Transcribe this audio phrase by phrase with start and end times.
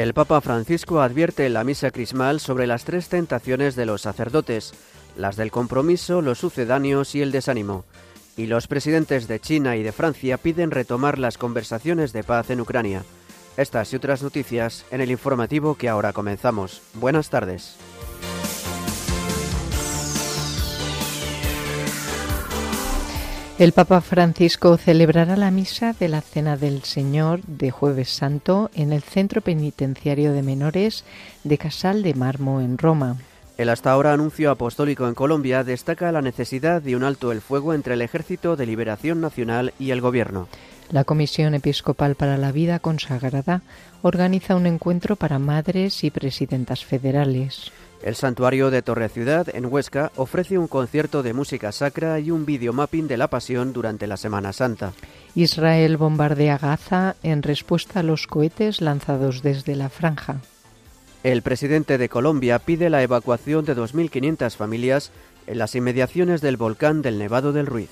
[0.00, 4.72] El Papa Francisco advierte en la misa crismal sobre las tres tentaciones de los sacerdotes,
[5.14, 7.84] las del compromiso, los sucedáneos y el desánimo.
[8.34, 12.62] Y los presidentes de China y de Francia piden retomar las conversaciones de paz en
[12.62, 13.04] Ucrania.
[13.58, 16.80] Estas y otras noticias en el informativo que ahora comenzamos.
[16.94, 17.76] Buenas tardes.
[23.60, 28.90] El Papa Francisco celebrará la misa de la Cena del Señor de Jueves Santo en
[28.90, 31.04] el Centro Penitenciario de Menores
[31.44, 33.18] de Casal de Marmo en Roma.
[33.58, 37.74] El hasta ahora anuncio apostólico en Colombia destaca la necesidad de un alto el fuego
[37.74, 40.48] entre el Ejército de Liberación Nacional y el Gobierno.
[40.90, 43.60] La Comisión Episcopal para la Vida Consagrada
[44.00, 47.70] organiza un encuentro para madres y presidentas federales.
[48.02, 52.46] El santuario de Torre Ciudad, en Huesca, ofrece un concierto de música sacra y un
[52.46, 54.94] videomapping de la Pasión durante la Semana Santa.
[55.34, 60.40] Israel bombardea Gaza en respuesta a los cohetes lanzados desde la franja.
[61.22, 65.10] El presidente de Colombia pide la evacuación de 2.500 familias
[65.46, 67.90] en las inmediaciones del volcán del Nevado del Ruiz.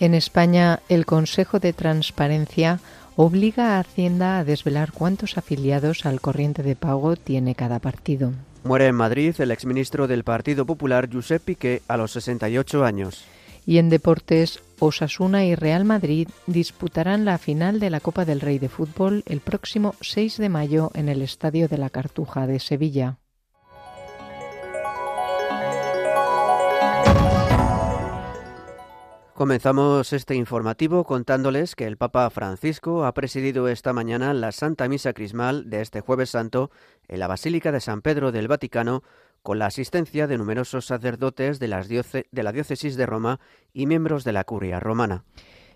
[0.00, 2.80] En España, el Consejo de Transparencia
[3.14, 8.32] obliga a Hacienda a desvelar cuántos afiliados al corriente de pago tiene cada partido.
[8.64, 13.24] Muere en Madrid el exministro del Partido Popular, Josep Piqué, a los 68 años.
[13.66, 18.58] Y en deportes, Osasuna y Real Madrid disputarán la final de la Copa del Rey
[18.58, 23.18] de Fútbol el próximo 6 de mayo en el Estadio de la Cartuja de Sevilla.
[29.42, 35.14] Comenzamos este informativo contándoles que el Papa Francisco ha presidido esta mañana la Santa Misa
[35.14, 36.70] Crismal de este jueves santo
[37.08, 39.02] en la Basílica de San Pedro del Vaticano
[39.42, 43.40] con la asistencia de numerosos sacerdotes de, de la diócesis de Roma
[43.72, 45.24] y miembros de la curia romana.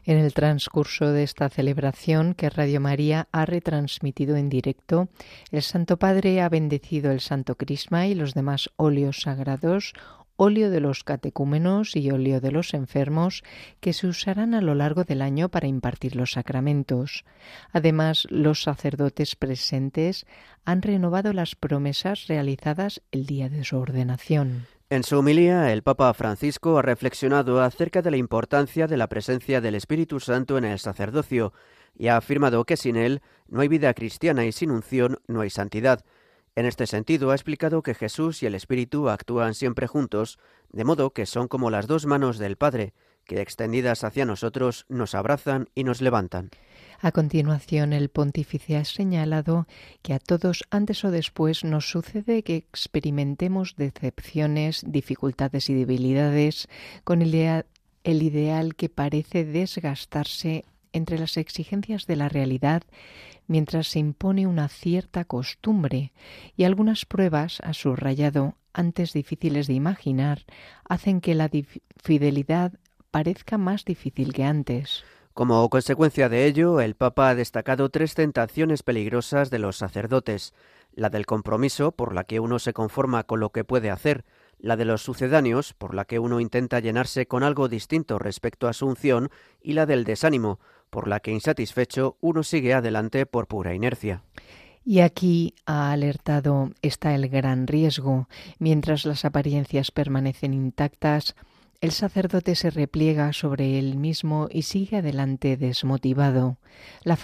[0.05, 5.09] En el transcurso de esta celebración que Radio María ha retransmitido en directo,
[5.51, 9.95] el Santo Padre ha bendecido el Santo Crisma y los demás óleos sagrados,
[10.37, 13.43] óleo de los catecúmenos y óleo de los enfermos
[13.81, 17.25] que se usarán a lo largo del año para impartir los sacramentos.
[17.73, 20.27] Además, los sacerdotes presentes
[20.65, 24.67] han renovado las promesas realizadas el día de su ordenación.
[24.89, 29.61] En su homilía, el Papa Francisco ha reflexionado acerca de la importancia de la presencia
[29.61, 31.53] del Espíritu Santo en el sacerdocio
[31.99, 35.51] y ha afirmado que sin él no hay vida cristiana y sin unción no hay
[35.51, 36.05] santidad.
[36.57, 40.39] En este sentido, ha explicado que Jesús y el Espíritu actúan siempre juntos,
[40.73, 42.95] de modo que son como las dos manos del Padre,
[43.27, 46.51] que extendidas hacia nosotros nos abrazan y nos levantan.
[47.01, 49.67] A continuación, el pontífice ha señalado
[50.01, 56.69] que a todos antes o después nos sucede que experimentemos decepciones, dificultades y debilidades
[57.05, 57.35] con el,
[58.05, 62.83] ideal que parece desgastarse entre las exigencias de la realidad
[63.47, 66.13] mientras se impone una cierta costumbre
[66.57, 70.45] y algunas pruebas, ha subrayado, antes difíciles de imaginar,
[70.89, 71.51] hacen que la
[72.03, 72.73] fidelidad
[73.11, 75.05] parezca más difícil que antes.
[75.33, 80.55] Como consecuencia de ello, el Papa ha destacado tres tentaciones peligrosas de los sacerdotes,
[80.93, 84.25] la del compromiso, por la que uno se conforma con lo que puede hacer,
[84.59, 88.73] la de los sucedáneos, por la que uno intenta llenarse con algo distinto respecto a
[88.73, 89.31] su unción,
[89.61, 90.59] y la del desánimo,
[90.91, 94.23] por la que insatisfecho uno sigue adelante por pura inercia.
[94.85, 98.29] Y aquí ha alertado está el gran riesgo.
[98.61, 101.35] Mientras las apariencias permanecen intactas,
[101.81, 106.57] el sacerdote se repliega sobre él mismo y sigue adelante desmotivado.
[107.03, 107.19] La,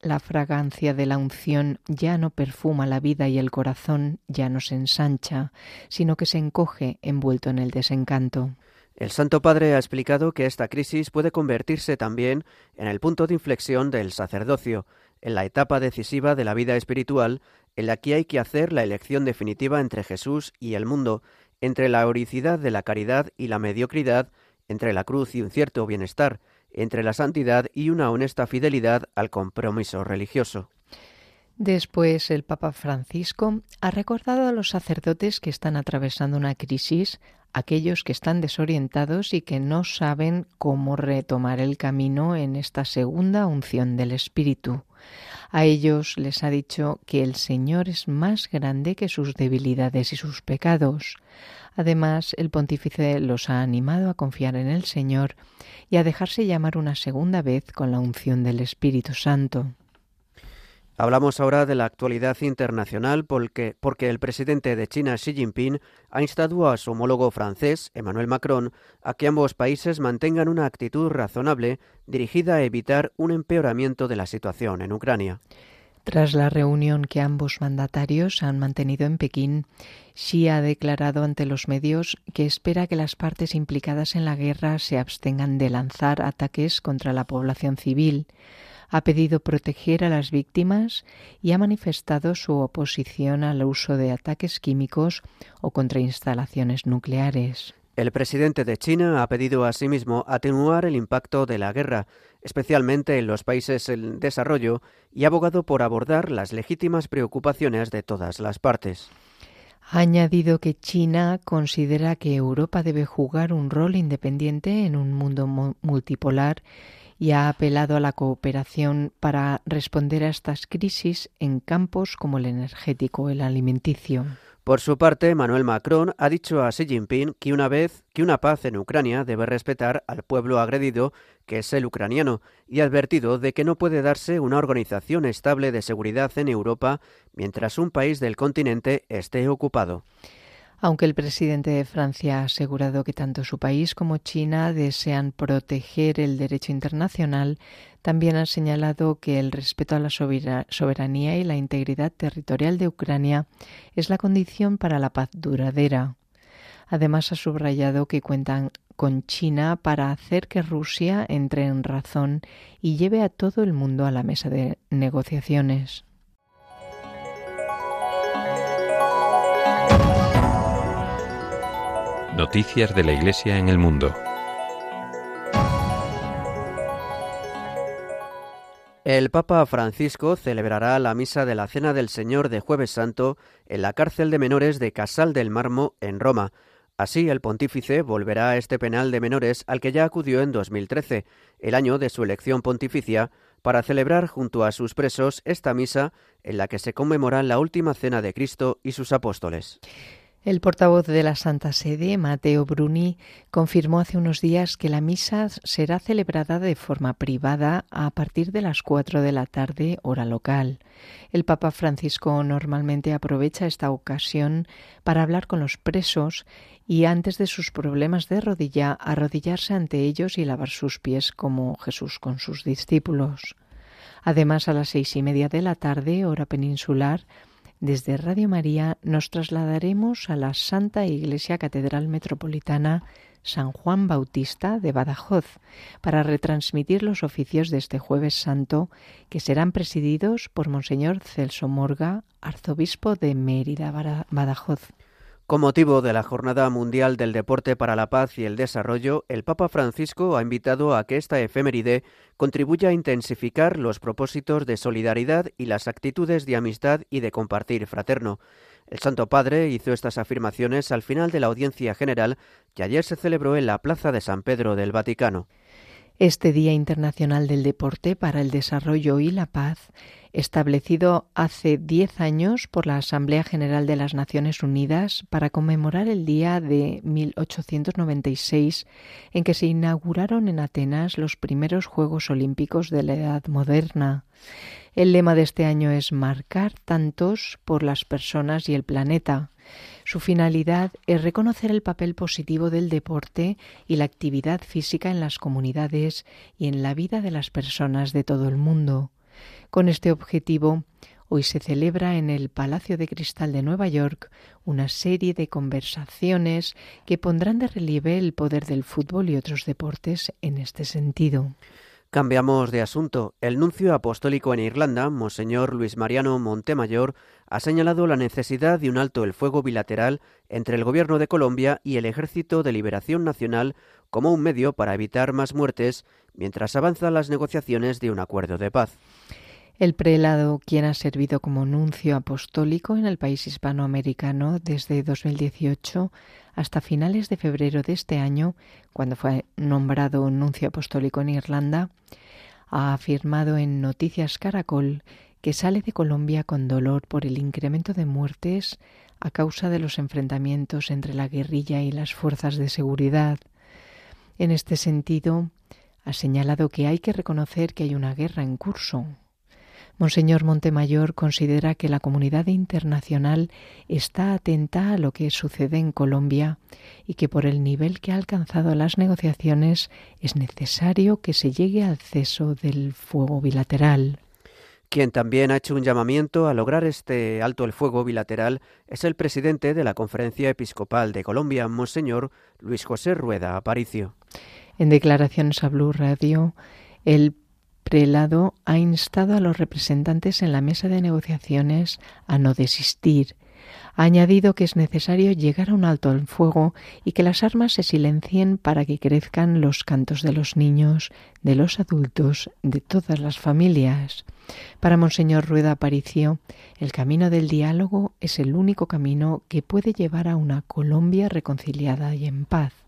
[0.00, 4.60] la, fragancia de la unción ya no perfuma la vida y el corazón ya no
[4.60, 5.52] se ensancha,
[5.88, 8.56] sino que se encoge envuelto en el desencanto.
[8.96, 12.44] El Santo Padre ha explicado que esta crisis puede convertirse también
[12.76, 14.86] en el punto de inflexión del sacerdocio,
[15.20, 17.42] en la etapa decisiva de la vida espiritual,
[17.74, 21.22] en la que hay que hacer la elección definitiva entre Jesús y el mundo,
[21.60, 24.30] entre la heroicidad de la caridad y la mediocridad,
[24.68, 29.28] entre la cruz y un cierto bienestar, entre la santidad y una honesta fidelidad al
[29.28, 30.70] compromiso religioso.
[31.56, 37.20] Después, el Papa Francisco ha recordado a los sacerdotes que están atravesando una crisis
[37.54, 43.46] aquellos que están desorientados y que no saben cómo retomar el camino en esta segunda
[43.46, 44.82] unción del Espíritu.
[45.50, 50.16] A ellos les ha dicho que el Señor es más grande que sus debilidades y
[50.16, 51.16] sus pecados.
[51.76, 55.36] Además, el pontífice los ha animado a confiar en el Señor
[55.88, 59.72] y a dejarse llamar una segunda vez con la unción del Espíritu Santo.
[60.96, 65.80] Hablamos ahora de la actualidad internacional porque, porque, el presidente de China, Xi Jinping,
[66.10, 71.08] ha instado a su homólogo francés, Emmanuel Macron, a que ambos países mantengan una actitud
[71.08, 75.40] razonable dirigida a evitar un empeoramiento de la situación en Ucrania.
[76.04, 79.66] Tras la reunión que ambos mandatarios han mantenido en Pekín,
[80.14, 84.78] Xi ha declarado ante los medios que espera que las partes implicadas en la guerra
[84.78, 88.26] se abstengan de lanzar ataques contra la población civil.
[88.94, 91.04] Ha pedido proteger a las víctimas
[91.42, 95.22] y ha manifestado su oposición al uso de ataques químicos
[95.60, 97.74] o contra instalaciones nucleares.
[97.96, 102.06] El presidente de China ha pedido asimismo atenuar el impacto de la guerra,
[102.40, 104.80] especialmente en los países en desarrollo,
[105.12, 109.10] y ha abogado por abordar las legítimas preocupaciones de todas las partes.
[109.90, 115.48] Ha añadido que China considera que Europa debe jugar un rol independiente en un mundo
[115.82, 116.62] multipolar
[117.18, 122.46] y ha apelado a la cooperación para responder a estas crisis en campos como el
[122.46, 124.26] energético el alimenticio.
[124.64, 128.38] Por su parte, Manuel Macron ha dicho a Xi Jinping que una vez que una
[128.38, 131.12] paz en Ucrania debe respetar al pueblo agredido,
[131.44, 135.70] que es el ucraniano, y ha advertido de que no puede darse una organización estable
[135.70, 137.02] de seguridad en Europa
[137.34, 140.04] mientras un país del continente esté ocupado.
[140.84, 146.20] Aunque el presidente de Francia ha asegurado que tanto su país como China desean proteger
[146.20, 147.58] el derecho internacional,
[148.02, 153.46] también ha señalado que el respeto a la soberanía y la integridad territorial de Ucrania
[153.96, 156.16] es la condición para la paz duradera.
[156.86, 162.42] Además, ha subrayado que cuentan con China para hacer que Rusia entre en razón
[162.82, 166.04] y lleve a todo el mundo a la mesa de negociaciones.
[172.36, 174.12] Noticias de la Iglesia en el mundo.
[179.04, 183.82] El Papa Francisco celebrará la misa de la Cena del Señor de Jueves Santo en
[183.82, 186.50] la cárcel de menores de Casal del Marmo, en Roma.
[186.96, 191.26] Así, el pontífice volverá a este penal de menores al que ya acudió en 2013,
[191.60, 193.30] el año de su elección pontificia,
[193.62, 197.94] para celebrar junto a sus presos esta misa en la que se conmemora la última
[197.94, 199.78] cena de Cristo y sus apóstoles.
[200.44, 203.16] El portavoz de la Santa Sede, Mateo Bruni,
[203.50, 208.60] confirmó hace unos días que la misa será celebrada de forma privada a partir de
[208.60, 210.80] las cuatro de la tarde, hora local.
[211.32, 214.68] El Papa Francisco normalmente aprovecha esta ocasión
[215.02, 216.44] para hablar con los presos
[216.86, 221.78] y antes de sus problemas de rodilla, arrodillarse ante ellos y lavar sus pies como
[221.78, 223.56] Jesús con sus discípulos.
[224.22, 227.24] Además, a las seis y media de la tarde, hora peninsular,
[227.84, 233.04] desde Radio María nos trasladaremos a la Santa Iglesia Catedral Metropolitana
[233.42, 235.44] San Juan Bautista de Badajoz
[236.00, 238.88] para retransmitir los oficios de este jueves santo
[239.28, 243.92] que serán presididos por Monseñor Celso Morga, arzobispo de Mérida,
[244.30, 244.80] Badajoz.
[245.46, 249.44] Con motivo de la Jornada Mundial del Deporte para la Paz y el Desarrollo, el
[249.44, 252.02] Papa Francisco ha invitado a que esta efeméride
[252.38, 257.86] contribuya a intensificar los propósitos de solidaridad y las actitudes de amistad y de compartir
[257.86, 258.40] fraterno.
[258.86, 262.38] El Santo Padre hizo estas afirmaciones al final de la audiencia general
[262.72, 265.46] que ayer se celebró en la Plaza de San Pedro del Vaticano.
[266.20, 269.90] Este Día Internacional del Deporte para el Desarrollo y la Paz
[270.32, 276.24] establecido hace diez años por la Asamblea General de las Naciones Unidas para conmemorar el
[276.24, 278.86] día de 1896
[279.32, 284.24] en que se inauguraron en Atenas los primeros Juegos Olímpicos de la Edad Moderna.
[284.94, 289.50] El lema de este año es marcar tantos por las personas y el planeta.
[290.04, 293.56] Su finalidad es reconocer el papel positivo del deporte
[293.86, 296.26] y la actividad física en las comunidades
[296.58, 299.10] y en la vida de las personas de todo el mundo.
[299.70, 300.84] Con este objetivo,
[301.28, 304.30] hoy se celebra en el Palacio de Cristal de Nueva York
[304.64, 306.74] una serie de conversaciones
[307.06, 311.54] que pondrán de relieve el poder del fútbol y otros deportes en este sentido.
[312.14, 313.34] Cambiamos de asunto.
[313.40, 317.16] El nuncio apostólico en Irlanda, Monseñor Luis Mariano Montemayor,
[317.48, 321.80] ha señalado la necesidad de un alto el fuego bilateral entre el Gobierno de Colombia
[321.82, 323.74] y el Ejército de Liberación Nacional
[324.10, 326.04] como un medio para evitar más muertes
[326.34, 328.96] mientras avanzan las negociaciones de un acuerdo de paz.
[329.76, 336.12] El prelado, quien ha servido como nuncio apostólico en el país hispanoamericano desde 2018
[336.54, 338.54] hasta finales de febrero de este año,
[338.92, 341.90] cuando fue nombrado nuncio apostólico en Irlanda,
[342.68, 345.02] ha afirmado en Noticias Caracol
[345.40, 348.78] que sale de Colombia con dolor por el incremento de muertes
[349.18, 353.40] a causa de los enfrentamientos entre la guerrilla y las fuerzas de seguridad.
[354.38, 355.50] En este sentido,
[356.04, 359.04] ha señalado que hay que reconocer que hay una guerra en curso.
[359.98, 363.50] Monseñor Montemayor considera que la comunidad internacional
[363.88, 366.58] está atenta a lo que sucede en Colombia
[367.06, 371.84] y que por el nivel que ha alcanzado las negociaciones es necesario que se llegue
[371.84, 374.18] al ceso del fuego bilateral.
[374.88, 379.14] Quien también ha hecho un llamamiento a lograr este alto el fuego bilateral es el
[379.14, 384.14] presidente de la Conferencia Episcopal de Colombia, Monseñor Luis José Rueda Aparicio.
[384.78, 386.54] En declaraciones a Blue Radio,
[387.04, 387.34] el
[387.84, 393.36] prelado ha instado a los representantes en la mesa de negociaciones a no desistir
[393.96, 396.74] ha añadido que es necesario llegar a un alto el fuego
[397.04, 401.10] y que las armas se silencien para que crezcan los cantos de los niños,
[401.42, 404.24] de los adultos, de todas las familias.
[404.80, 406.38] Para Monseñor Rueda Aparicio,
[406.78, 412.14] el camino del diálogo es el único camino que puede llevar a una Colombia reconciliada
[412.14, 412.83] y en paz.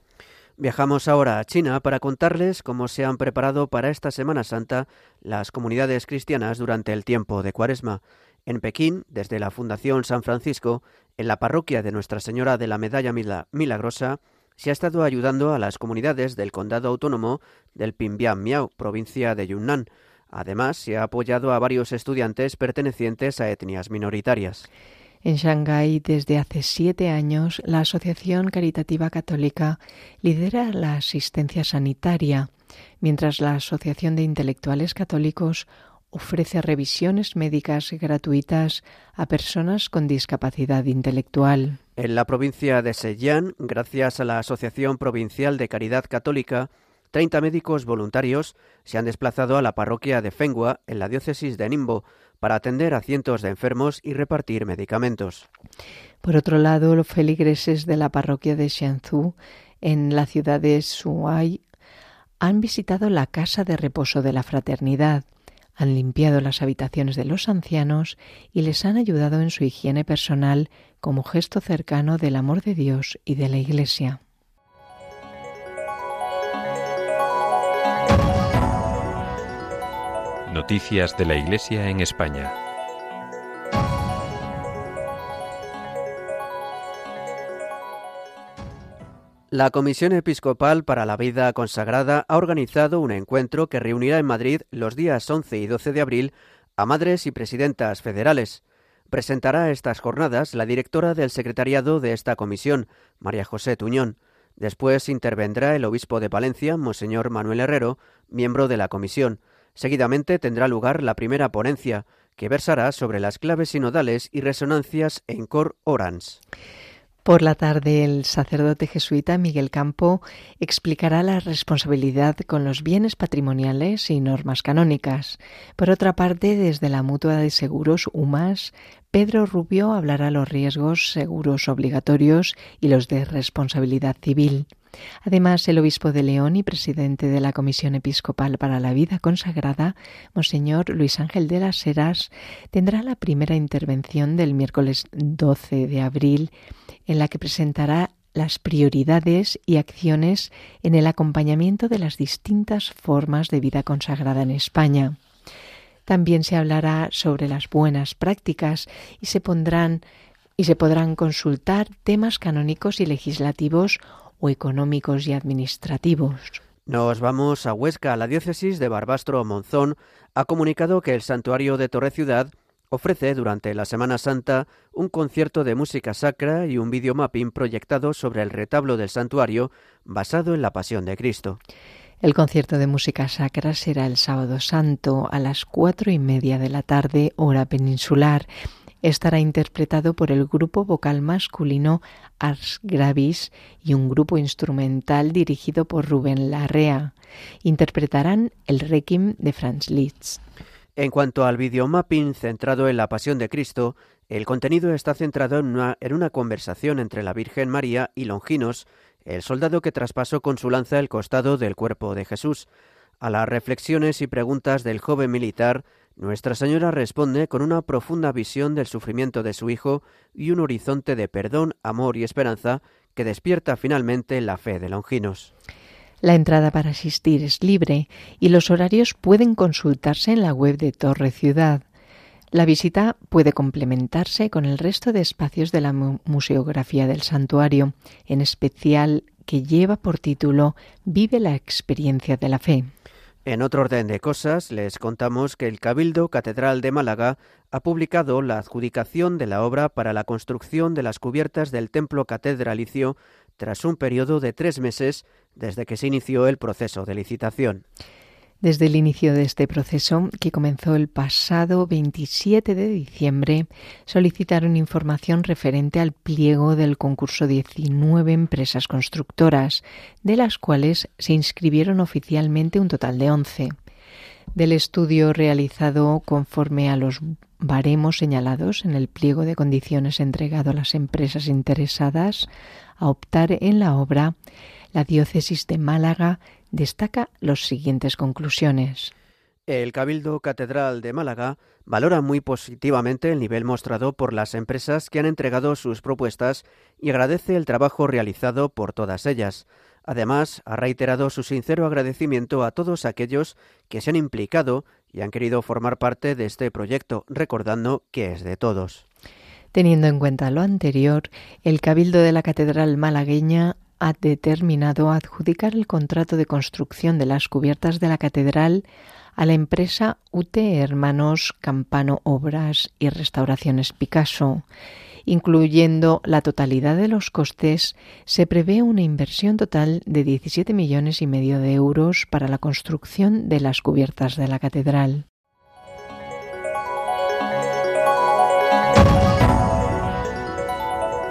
[0.59, 4.89] Viajamos ahora a China para contarles cómo se han preparado para esta Semana Santa
[5.21, 8.01] las comunidades cristianas durante el tiempo de Cuaresma.
[8.47, 10.83] En Pekín, desde la Fundación San Francisco,
[11.19, 13.13] en la parroquia de Nuestra Señora de la Medalla
[13.53, 14.21] Milagrosa,
[14.57, 17.43] se ha estado ayudando a las comunidades del condado autónomo
[17.75, 19.85] del Pinbian Miao, provincia de Yunnan.
[20.31, 24.71] Además, se ha apoyado a varios estudiantes pertenecientes a etnias minoritarias.
[25.27, 29.81] En Shanghái, desde hace siete años, la Asociación Caritativa Católica
[30.21, 32.51] lidera la asistencia sanitaria,
[33.01, 35.67] mientras la Asociación de Intelectuales Católicos
[36.11, 41.81] ofrece revisiones médicas gratuitas a personas con discapacidad intelectual.
[41.97, 46.71] En la provincia de Zhejiang, gracias a la Asociación Provincial de Caridad Católica,
[47.11, 48.55] 30 médicos voluntarios
[48.85, 52.05] se han desplazado a la parroquia de Fenghua, en la diócesis de Ningbo,
[52.41, 55.49] para atender a cientos de enfermos y repartir medicamentos.
[56.21, 59.35] Por otro lado, los feligreses de la parroquia de Xianzhou,
[59.81, 61.61] en la ciudad de Suai,
[62.39, 65.25] han visitado la casa de reposo de la fraternidad
[65.77, 68.17] han limpiado las habitaciones de los ancianos
[68.53, 73.19] y les han ayudado en su higiene personal como gesto cercano del amor de Dios
[73.25, 74.23] y de la Iglesia.
[80.57, 82.51] Noticias de la Iglesia en España.
[89.51, 94.63] La Comisión Episcopal para la Vida Consagrada ha organizado un encuentro que reunirá en Madrid
[94.71, 96.33] los días 11 y 12 de abril
[96.75, 98.65] a madres y presidentas federales.
[99.11, 104.17] Presentará estas jornadas la directora del secretariado de esta comisión, María José Tuñón.
[104.57, 107.99] Después intervendrá el obispo de Palencia, Monseñor Manuel Herrero,
[108.31, 109.39] miembro de la comisión.
[109.77, 115.47] Seguidamente tendrá lugar la primera ponencia, que versará sobre las claves sinodales y resonancias en
[115.47, 116.41] Cor Orans.
[117.23, 120.23] Por la tarde, el sacerdote jesuita Miguel Campo
[120.61, 125.39] explicará la responsabilidad con los bienes patrimoniales y normas canónicas.
[125.75, 128.73] Por otra parte, desde la mutua de seguros UMAS,
[129.11, 134.67] Pedro Rubio hablará los riesgos seguros obligatorios y los de responsabilidad civil.
[135.23, 139.97] Además, el obispo de León y presidente de la Comisión Episcopal para la Vida Consagrada,
[140.35, 142.31] Monseñor Luis Ángel de las Heras,
[142.71, 146.51] tendrá la primera intervención del miércoles 12 de abril
[147.07, 153.49] en la que presentará las prioridades y acciones en el acompañamiento de las distintas formas
[153.49, 155.17] de vida consagrada en España.
[156.05, 158.89] También se hablará sobre las buenas prácticas
[159.21, 160.03] y se pondrán
[160.57, 163.99] y se podrán consultar temas canónicos y legislativos
[164.39, 166.63] o económicos y administrativos.
[166.87, 168.17] Nos vamos a Huesca.
[168.17, 169.97] La diócesis de Barbastro Monzón
[170.35, 172.51] ha comunicado que el santuario de Torre Ciudad
[172.91, 178.43] ofrece durante la Semana Santa un concierto de música sacra y un videomapping proyectado sobre
[178.43, 179.71] el retablo del santuario
[180.05, 181.59] basado en la Pasión de Cristo.
[182.21, 186.71] El concierto de música sacra será el sábado santo a las cuatro y media de
[186.71, 188.47] la tarde, hora peninsular.
[189.03, 192.03] Estará interpretado por el grupo vocal masculino
[192.39, 197.15] Ars Gravis y un grupo instrumental dirigido por Rubén Larrea.
[197.63, 200.41] Interpretarán el Requiem de Franz Liszt.
[200.97, 203.97] En cuanto al videomapping centrado en la Pasión de Cristo,
[204.29, 208.87] el contenido está centrado en una, conversación entre la Virgen María y Longinos,
[209.25, 212.67] el soldado que traspasó con su lanza el costado del cuerpo de Jesús.
[213.21, 215.85] A las reflexiones y preguntas del joven militar,
[216.17, 221.15] Nuestra Señora responde con una profunda visión del sufrimiento de su hijo y un horizonte
[221.15, 222.81] de perdón, amor y esperanza
[223.15, 225.55] que despierta finalmente la fe de Longinos.
[226.23, 228.09] La entrada para asistir es libre
[228.41, 231.83] y los horarios pueden consultarse en la web de Torre Ciudad.
[232.51, 237.93] La visita puede complementarse con el resto de espacios de la museografía del santuario,
[238.25, 242.85] en especial que lleva por título Vive la experiencia de la fe.
[243.47, 247.39] En otro orden de cosas, les contamos que el Cabildo Catedral de Málaga
[247.71, 252.25] ha publicado la adjudicación de la obra para la construcción de las cubiertas del templo
[252.25, 253.17] catedralicio
[253.57, 255.25] tras un periodo de tres meses
[255.55, 257.87] desde que se inició el proceso de licitación.
[258.61, 263.67] Desde el inicio de este proceso, que comenzó el pasado 27 de diciembre,
[264.07, 269.85] solicitaron información referente al pliego del concurso 19 empresas constructoras,
[270.23, 273.69] de las cuales se inscribieron oficialmente un total de 11.
[274.55, 277.21] Del estudio realizado conforme a los
[277.59, 282.49] baremos señalados en el pliego de condiciones entregado a las empresas interesadas
[282.97, 284.35] a optar en la obra,
[284.93, 289.13] la diócesis de Málaga destaca las siguientes conclusiones.
[289.67, 295.19] El Cabildo Catedral de Málaga valora muy positivamente el nivel mostrado por las empresas que
[295.19, 296.65] han entregado sus propuestas
[297.01, 299.67] y agradece el trabajo realizado por todas ellas.
[300.05, 303.57] Además, ha reiterado su sincero agradecimiento a todos aquellos
[303.89, 308.45] que se han implicado y han querido formar parte de este proyecto, recordando que es
[308.45, 309.07] de todos.
[309.73, 311.25] Teniendo en cuenta lo anterior,
[311.63, 317.49] el Cabildo de la Catedral malagueña ha determinado adjudicar el contrato de construcción de las
[317.49, 318.85] cubiertas de la catedral
[319.35, 324.63] a la empresa UT Hermanos Campano Obras y Restauraciones Picasso.
[325.27, 331.27] Incluyendo la totalidad de los costes, se prevé una inversión total de 17 millones y
[331.27, 335.27] medio de euros para la construcción de las cubiertas de la catedral.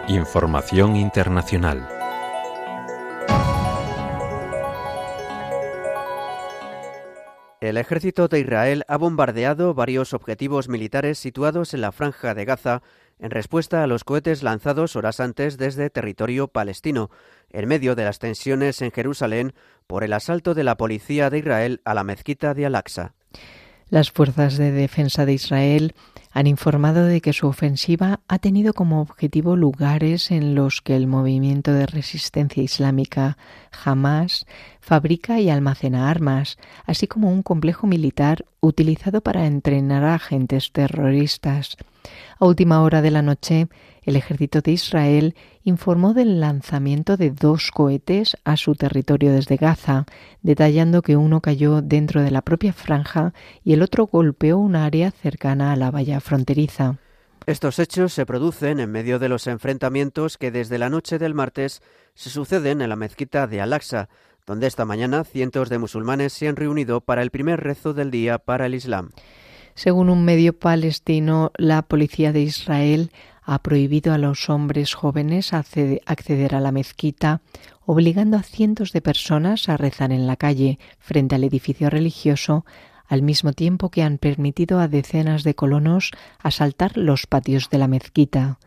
[0.07, 1.94] Información internacional.
[7.65, 12.83] El ejército de Israel ha bombardeado varios objetivos militares situados en la franja de Gaza
[13.17, 17.09] en respuesta a los cohetes lanzados horas antes desde territorio palestino,
[17.49, 19.55] en medio de las tensiones en Jerusalén
[19.87, 23.15] por el asalto de la policía de Israel a la mezquita de Al-Aqsa.
[23.89, 25.95] Las fuerzas de defensa de Israel
[26.35, 31.07] han informado de que su ofensiva ha tenido como objetivo lugares en los que el
[31.07, 33.37] movimiento de resistencia islámica
[33.85, 34.45] Hamas
[34.81, 41.77] fabrica y almacena armas, así como un complejo militar utilizado para entrenar a agentes terroristas.
[42.37, 43.69] A última hora de la noche,
[44.05, 50.05] el ejército de Israel informó del lanzamiento de dos cohetes a su territorio desde Gaza,
[50.43, 55.11] detallando que uno cayó dentro de la propia franja y el otro golpeó un área
[55.11, 56.99] cercana a la valla fronteriza.
[57.47, 61.81] Estos hechos se producen en medio de los enfrentamientos que desde la noche del martes
[62.13, 64.09] se suceden en la mezquita de Al-Aqsa,
[64.47, 68.37] donde esta mañana cientos de musulmanes se han reunido para el primer rezo del día
[68.37, 69.09] para el Islam.
[69.75, 73.11] Según un medio palestino, la policía de Israel
[73.45, 77.41] ha prohibido a los hombres jóvenes acceder a la mezquita,
[77.85, 82.65] obligando a cientos de personas a rezar en la calle frente al edificio religioso,
[83.07, 87.87] al mismo tiempo que han permitido a decenas de colonos asaltar los patios de la
[87.87, 88.57] mezquita.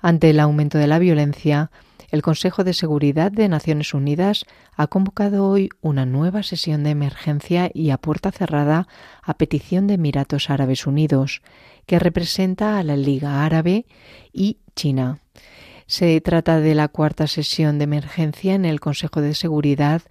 [0.00, 1.70] Ante el aumento de la violencia,
[2.10, 4.44] el Consejo de Seguridad de Naciones Unidas
[4.76, 8.88] ha convocado hoy una nueva sesión de emergencia y a puerta cerrada
[9.22, 11.42] a petición de Emiratos Árabes Unidos,
[11.86, 13.86] que representa a la Liga Árabe
[14.32, 15.20] y China.
[15.86, 20.02] Se trata de la cuarta sesión de emergencia en el Consejo de Seguridad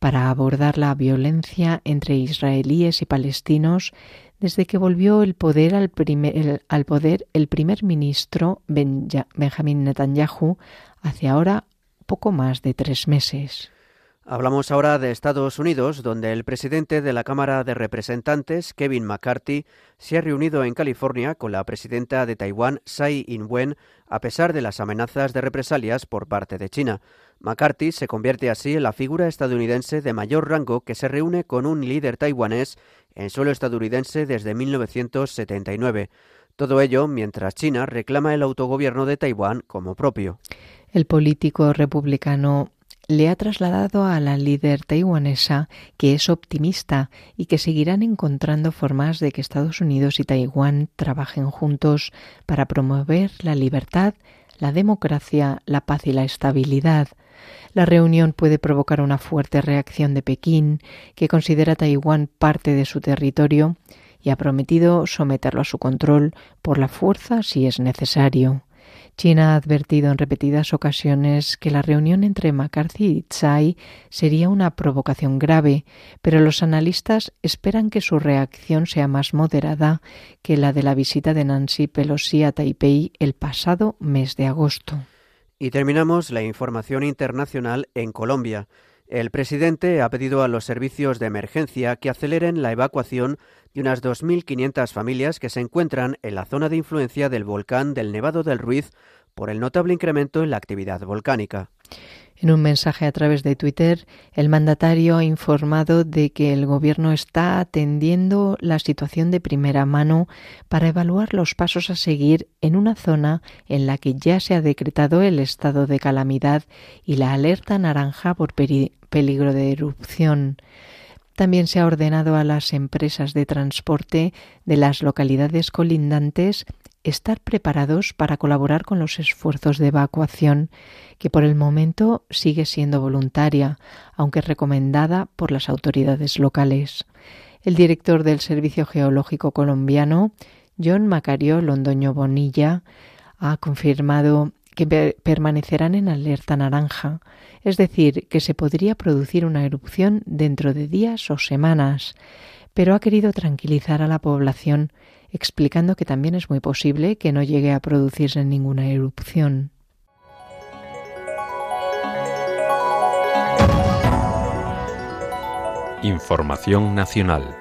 [0.00, 3.92] para abordar la violencia entre israelíes y palestinos
[4.40, 10.58] desde que volvió el poder al, primer, al poder el primer ministro Benjamin Netanyahu
[11.02, 11.64] hace ahora
[12.06, 13.70] poco más de tres meses.
[14.24, 19.66] Hablamos ahora de Estados Unidos, donde el presidente de la Cámara de Representantes, Kevin McCarthy,
[19.98, 23.76] se ha reunido en California con la presidenta de Taiwán, Tsai Ing-wen,
[24.06, 27.00] a pesar de las amenazas de represalias por parte de China.
[27.40, 31.64] McCarthy se convierte así en la figura estadounidense de mayor rango que se reúne con
[31.64, 32.78] un líder taiwanés
[33.14, 36.10] en suelo estadounidense desde 1979.
[36.56, 40.38] Todo ello mientras China reclama el autogobierno de Taiwán como propio.
[40.92, 42.70] El político republicano
[43.08, 49.18] le ha trasladado a la líder taiwanesa que es optimista y que seguirán encontrando formas
[49.18, 52.12] de que Estados Unidos y Taiwán trabajen juntos
[52.44, 54.14] para promover la libertad,
[54.58, 57.08] la democracia, la paz y la estabilidad.
[57.72, 60.80] La reunión puede provocar una fuerte reacción de Pekín,
[61.14, 63.76] que considera Taiwán parte de su territorio
[64.20, 68.64] y ha prometido someterlo a su control por la fuerza si es necesario.
[69.16, 73.76] China ha advertido en repetidas ocasiones que la reunión entre McCarthy y Tsai
[74.08, 75.84] sería una provocación grave,
[76.22, 80.00] pero los analistas esperan que su reacción sea más moderada
[80.42, 84.98] que la de la visita de Nancy Pelosi a Taipei el pasado mes de agosto.
[85.62, 88.66] Y terminamos la información internacional en Colombia.
[89.06, 93.36] El presidente ha pedido a los servicios de emergencia que aceleren la evacuación
[93.74, 98.10] de unas 2.500 familias que se encuentran en la zona de influencia del volcán del
[98.10, 98.90] Nevado del Ruiz
[99.40, 101.70] por el notable incremento en la actividad volcánica.
[102.36, 107.10] En un mensaje a través de Twitter, el mandatario ha informado de que el Gobierno
[107.10, 110.28] está atendiendo la situación de primera mano
[110.68, 114.60] para evaluar los pasos a seguir en una zona en la que ya se ha
[114.60, 116.64] decretado el estado de calamidad
[117.02, 120.58] y la alerta naranja por peligro de erupción.
[121.34, 124.34] También se ha ordenado a las empresas de transporte
[124.66, 126.66] de las localidades colindantes
[127.04, 130.70] estar preparados para colaborar con los esfuerzos de evacuación,
[131.18, 133.78] que por el momento sigue siendo voluntaria,
[134.14, 137.06] aunque recomendada por las autoridades locales.
[137.62, 140.32] El director del Servicio Geológico colombiano,
[140.82, 142.82] John Macario Londoño Bonilla,
[143.38, 147.20] ha confirmado que permanecerán en alerta naranja,
[147.62, 152.14] es decir, que se podría producir una erupción dentro de días o semanas,
[152.72, 154.92] pero ha querido tranquilizar a la población
[155.32, 159.70] explicando que también es muy posible que no llegue a producirse ninguna erupción.
[166.02, 167.59] Información nacional.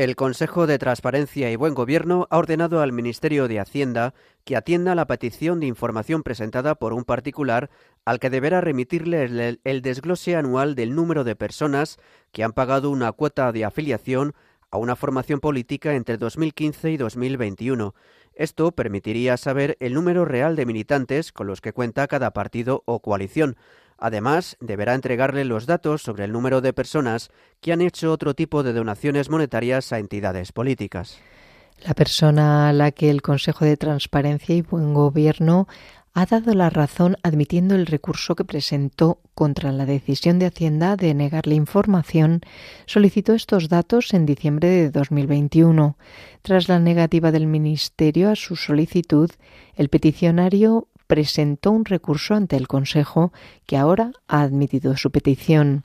[0.00, 4.14] El Consejo de Transparencia y Buen Gobierno ha ordenado al Ministerio de Hacienda
[4.46, 7.68] que atienda la petición de información presentada por un particular
[8.06, 11.98] al que deberá remitirle el, desglose anual del número de personas
[12.32, 14.32] que han pagado una cuota de afiliación
[14.70, 17.94] a una formación política entre 2015 y 2021.
[18.32, 23.00] Esto permitiría saber el número real de militantes con los que cuenta cada partido o
[23.00, 23.58] coalición.
[24.00, 28.62] Además, deberá entregarle los datos sobre el número de personas que han hecho otro tipo
[28.62, 31.18] de donaciones monetarias a entidades políticas.
[31.84, 35.68] La persona a la que el Consejo de Transparencia y Buen Gobierno
[36.12, 41.14] ha dado la razón admitiendo el recurso que presentó contra la decisión de Hacienda de
[41.14, 42.40] negarle información,
[42.86, 45.96] solicitó estos datos en diciembre de 2021.
[46.42, 49.30] Tras la negativa del Ministerio a su solicitud,
[49.76, 53.32] el peticionario presentó un recurso ante el Consejo
[53.66, 55.82] que ahora ha admitido su petición.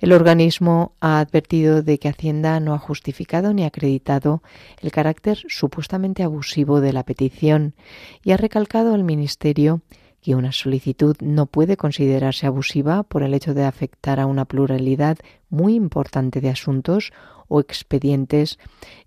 [0.00, 4.42] El organismo ha advertido de que Hacienda no ha justificado ni acreditado
[4.80, 7.74] el carácter supuestamente abusivo de la petición
[8.24, 9.82] y ha recalcado al Ministerio
[10.22, 15.18] que una solicitud no puede considerarse abusiva por el hecho de afectar a una pluralidad
[15.50, 17.12] muy importante de asuntos
[17.46, 18.58] o expedientes,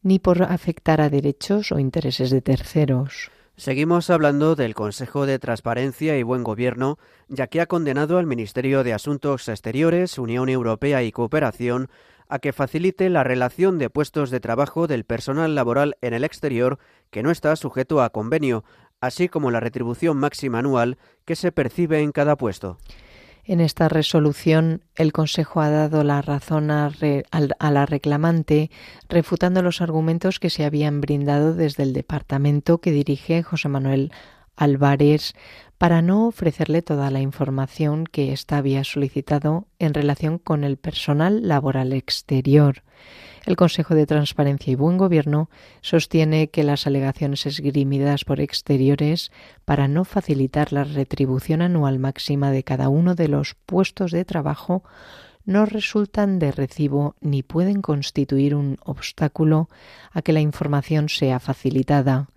[0.04, 3.32] ni por afectar a derechos o intereses de terceros.
[3.58, 8.84] Seguimos hablando del Consejo de Transparencia y Buen Gobierno, ya que ha condenado al Ministerio
[8.84, 11.89] de Asuntos Exteriores, Unión Europea y Cooperación
[12.28, 16.80] a que facilite la relación de puestos de trabajo del personal laboral en el exterior
[17.12, 18.65] que no está sujeto a convenio,
[19.00, 22.78] así como la retribución máxima anual que se percibe en cada puesto.
[23.47, 28.71] En esta resolución, el Consejo ha dado la razón a, la reclamante,
[29.08, 34.12] refutando los argumentos que se habían brindado desde el departamento que dirige José Manuel
[34.55, 35.36] Álvarez
[35.78, 41.48] para no ofrecerle toda la información que ésta había solicitado en relación con el personal
[41.48, 42.84] laboral exterior.
[43.46, 45.50] El Consejo de Transparencia y Buen Gobierno
[45.82, 49.32] sostiene que las alegaciones esgrimidas por exteriores
[49.66, 54.84] para no facilitar la retribución anual máxima de cada uno de los puestos de trabajo
[55.46, 59.70] no resultan de recibo ni pueden constituir un obstáculo
[60.12, 62.30] a que la información sea facilitada.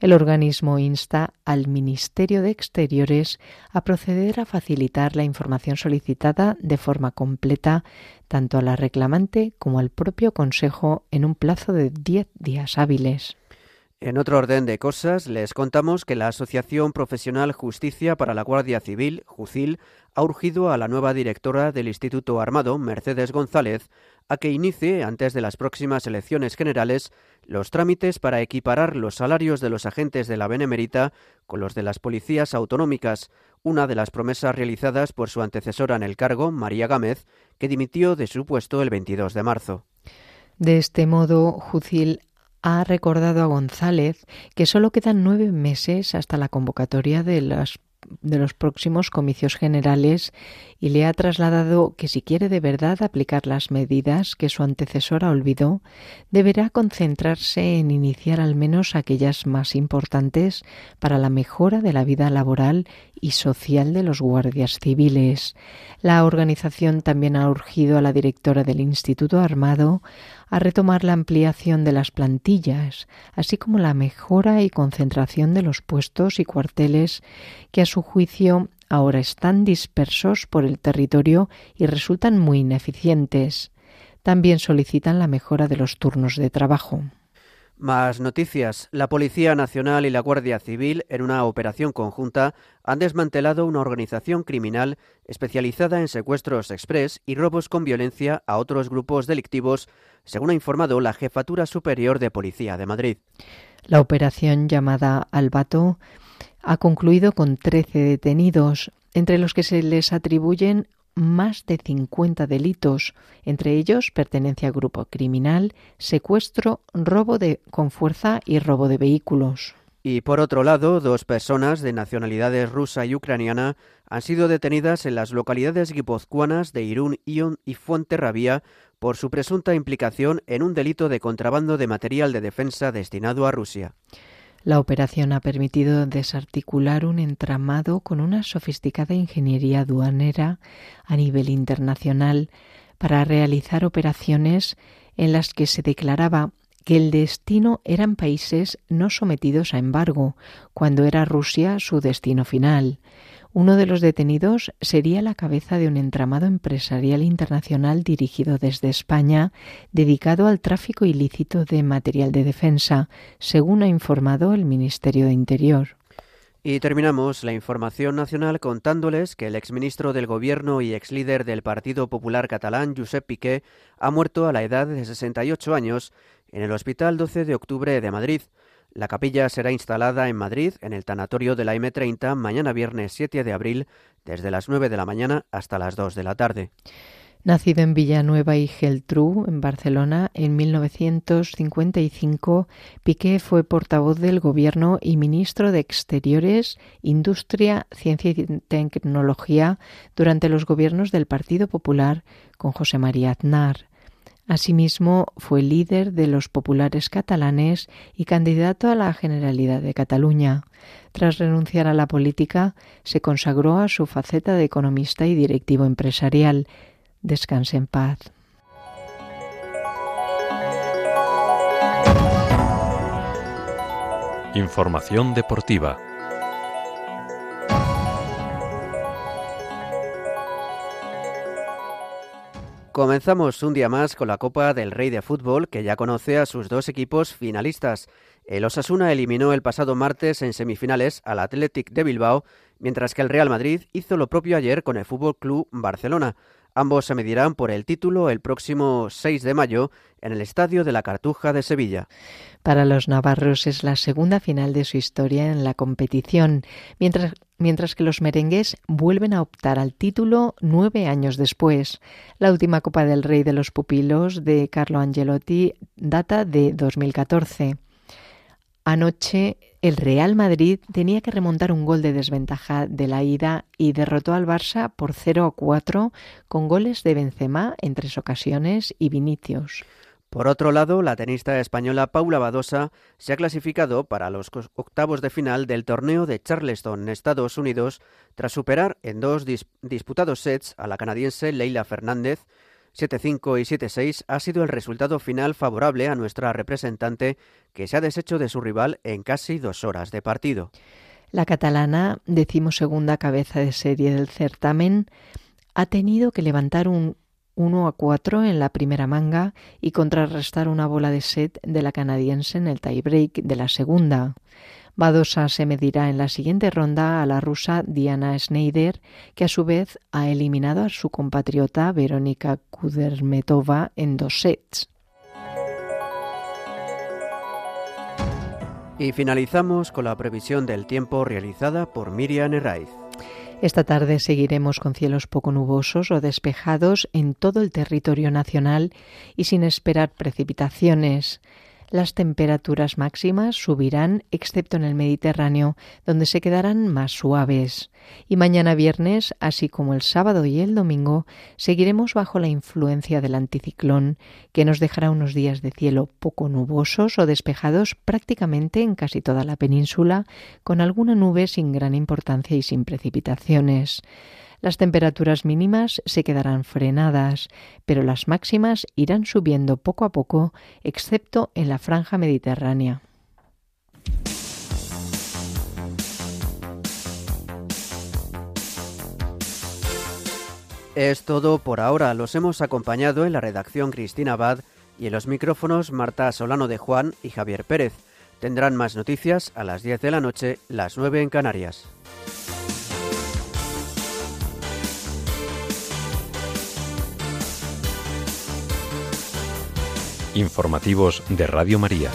[0.00, 3.40] El organismo insta al Ministerio de Exteriores
[3.72, 7.82] a proceder a facilitar la información solicitada de forma completa
[8.28, 13.37] tanto a la reclamante como al propio Consejo en un plazo de diez días hábiles.
[14.00, 18.78] En otro orden de cosas, les contamos que la Asociación Profesional Justicia para la Guardia
[18.78, 19.80] Civil, JUCIL,
[20.14, 23.90] ha urgido a la nueva directora del Instituto Armado, Mercedes González,
[24.28, 27.10] a que inicie, antes de las próximas elecciones generales,
[27.44, 31.12] los trámites para equiparar los salarios de los agentes de la Benemérita
[31.48, 33.32] con los de las policías autonómicas,
[33.64, 37.26] una de las promesas realizadas por su antecesora en el cargo, María Gámez,
[37.58, 39.84] que dimitió de su puesto el 22 de marzo.
[40.58, 42.20] De este modo, Jucil
[42.62, 47.40] ha recordado a González que solo quedan nueve meses hasta la convocatoria de
[48.20, 50.32] de los próximos comicios generales
[50.80, 55.30] y le ha trasladado que si quiere de verdad aplicar las medidas que su antecesora
[55.30, 55.82] olvidó,
[56.30, 60.62] deberá concentrarse en iniciar al menos aquellas más importantes
[60.98, 62.86] para la mejora de la vida laboral
[63.20, 65.56] y social de los guardias civiles.
[66.00, 70.02] La organización también ha urgido a la directora del Instituto Armado
[70.50, 75.82] a retomar la ampliación de las plantillas, así como la mejora y concentración de los
[75.82, 77.22] puestos y cuarteles
[77.70, 83.70] que a su juicio ahora están dispersos por el territorio y resultan muy ineficientes.
[84.22, 87.04] También solicitan la mejora de los turnos de trabajo.
[87.78, 88.88] Más noticias.
[88.90, 94.42] La Policía Nacional y la Guardia Civil, en una operación conjunta, han desmantelado una organización
[94.42, 99.88] criminal especializada en secuestros express y robos con violencia a otros grupos delictivos,
[100.24, 103.16] según ha informado la Jefatura Superior de Policía de Madrid.
[103.84, 106.00] La operación llamada Albato
[106.62, 110.88] ha concluido con 13 detenidos, entre los que se les atribuyen
[111.18, 118.40] más de 50 delitos, entre ellos pertenencia a grupo criminal, secuestro, robo de, con fuerza
[118.44, 119.74] y robo de vehículos.
[120.02, 123.76] Y por otro lado, dos personas de nacionalidades rusa y ucraniana
[124.08, 128.62] han sido detenidas en las localidades guipuzcoanas de Irún, Ion y Fuenterrabía
[128.98, 133.50] por su presunta implicación en un delito de contrabando de material de defensa destinado a
[133.50, 133.94] Rusia.
[134.64, 140.58] La operación ha permitido desarticular un entramado con una sofisticada ingeniería aduanera
[141.04, 142.50] a nivel internacional
[142.98, 144.76] para realizar operaciones
[145.16, 146.50] en las que se declaraba
[146.84, 150.36] que el destino eran países no sometidos a embargo,
[150.72, 152.98] cuando era Rusia su destino final.
[153.52, 159.52] Uno de los detenidos sería la cabeza de un entramado empresarial internacional dirigido desde España,
[159.90, 163.08] dedicado al tráfico ilícito de material de defensa,
[163.38, 165.96] según ha informado el Ministerio de Interior.
[166.62, 172.08] Y terminamos la información nacional contándoles que el exministro del Gobierno y exlíder del Partido
[172.08, 173.62] Popular catalán, Josep Piqué,
[173.98, 176.12] ha muerto a la edad de 68 años
[176.52, 178.42] en el Hospital 12 de Octubre de Madrid.
[178.98, 183.44] La capilla será instalada en Madrid, en el tanatorio de la M30, mañana viernes 7
[183.44, 183.86] de abril,
[184.24, 186.72] desde las 9 de la mañana hasta las 2 de la tarde.
[187.44, 192.66] Nacido en Villanueva y Geltrú, en Barcelona, en 1955,
[193.04, 199.78] Piqué fue portavoz del Gobierno y ministro de Exteriores, Industria, Ciencia y Tecnología
[200.16, 202.24] durante los gobiernos del Partido Popular
[202.56, 203.87] con José María Aznar.
[204.48, 210.64] Asimismo, fue líder de los populares catalanes y candidato a la Generalidad de Cataluña.
[211.12, 216.66] Tras renunciar a la política, se consagró a su faceta de economista y directivo empresarial.
[217.20, 218.18] Descanse en paz.
[224.54, 226.07] Información deportiva.
[232.98, 236.46] Comenzamos un día más con la Copa del Rey de Fútbol, que ya conoce a
[236.46, 238.08] sus dos equipos finalistas.
[238.44, 242.42] El Osasuna eliminó el pasado martes en semifinales al Athletic de Bilbao,
[242.80, 246.34] mientras que el Real Madrid hizo lo propio ayer con el Fútbol Club Barcelona.
[246.74, 250.90] Ambos se medirán por el título el próximo 6 de mayo en el Estadio de
[250.90, 252.08] la Cartuja de Sevilla.
[252.64, 256.62] Para los navarros es la segunda final de su historia en la competición,
[256.98, 262.00] mientras mientras que los merengues vuelven a optar al título nueve años después.
[262.38, 267.76] La última Copa del Rey de los Pupilos de Carlo Angelotti data de 2014.
[268.84, 273.92] Anoche el Real Madrid tenía que remontar un gol de desventaja de la ida y
[273.92, 276.12] derrotó al Barça por 0 a 4
[276.48, 279.84] con goles de Benzema en tres ocasiones y Vinicius.
[280.30, 285.30] Por otro lado, la tenista española Paula Badosa se ha clasificado para los octavos de
[285.30, 288.02] final del torneo de Charleston Estados Unidos
[288.34, 289.46] tras superar en dos
[289.80, 292.44] disputados sets a la canadiense Leila Fernández.
[292.94, 297.38] 7-5 y 7-6 ha sido el resultado final favorable a nuestra representante
[297.72, 300.72] que se ha deshecho de su rival en casi dos horas de partido.
[301.30, 305.06] La catalana, decimosegunda cabeza de serie del certamen,
[305.74, 307.16] ha tenido que levantar un
[307.58, 311.90] 1 a 4 en la primera manga y contrarrestar una bola de set de la
[311.90, 314.34] canadiense en el tiebreak de la segunda.
[314.94, 319.00] Badosa se medirá en la siguiente ronda a la rusa Diana Schneider,
[319.34, 324.88] que a su vez ha eliminado a su compatriota Verónica Kudermetova en dos sets.
[329.00, 332.88] Y finalizamos con la previsión del tiempo realizada por Miriam Herraiz.
[333.60, 338.92] Esta tarde seguiremos con cielos poco nubosos o despejados en todo el territorio nacional
[339.34, 341.40] y sin esperar precipitaciones.
[341.90, 345.74] Las temperaturas máximas subirán excepto en el Mediterráneo,
[346.04, 347.90] donde se quedarán más suaves.
[348.28, 353.34] Y mañana viernes, así como el sábado y el domingo, seguiremos bajo la influencia del
[353.34, 354.18] anticiclón,
[354.52, 359.44] que nos dejará unos días de cielo poco nubosos o despejados prácticamente en casi toda
[359.44, 360.26] la península,
[360.64, 364.02] con alguna nube sin gran importancia y sin precipitaciones.
[364.60, 367.48] Las temperaturas mínimas se quedarán frenadas,
[367.86, 373.02] pero las máximas irán subiendo poco a poco, excepto en la franja mediterránea.
[380.96, 382.12] Es todo por ahora.
[382.14, 384.60] Los hemos acompañado en la redacción Cristina Abad
[384.98, 387.92] y en los micrófonos Marta Solano de Juan y Javier Pérez.
[388.40, 391.86] Tendrán más noticias a las 10 de la noche, las 9 en Canarias.
[400.38, 402.10] Informativos de Radio María.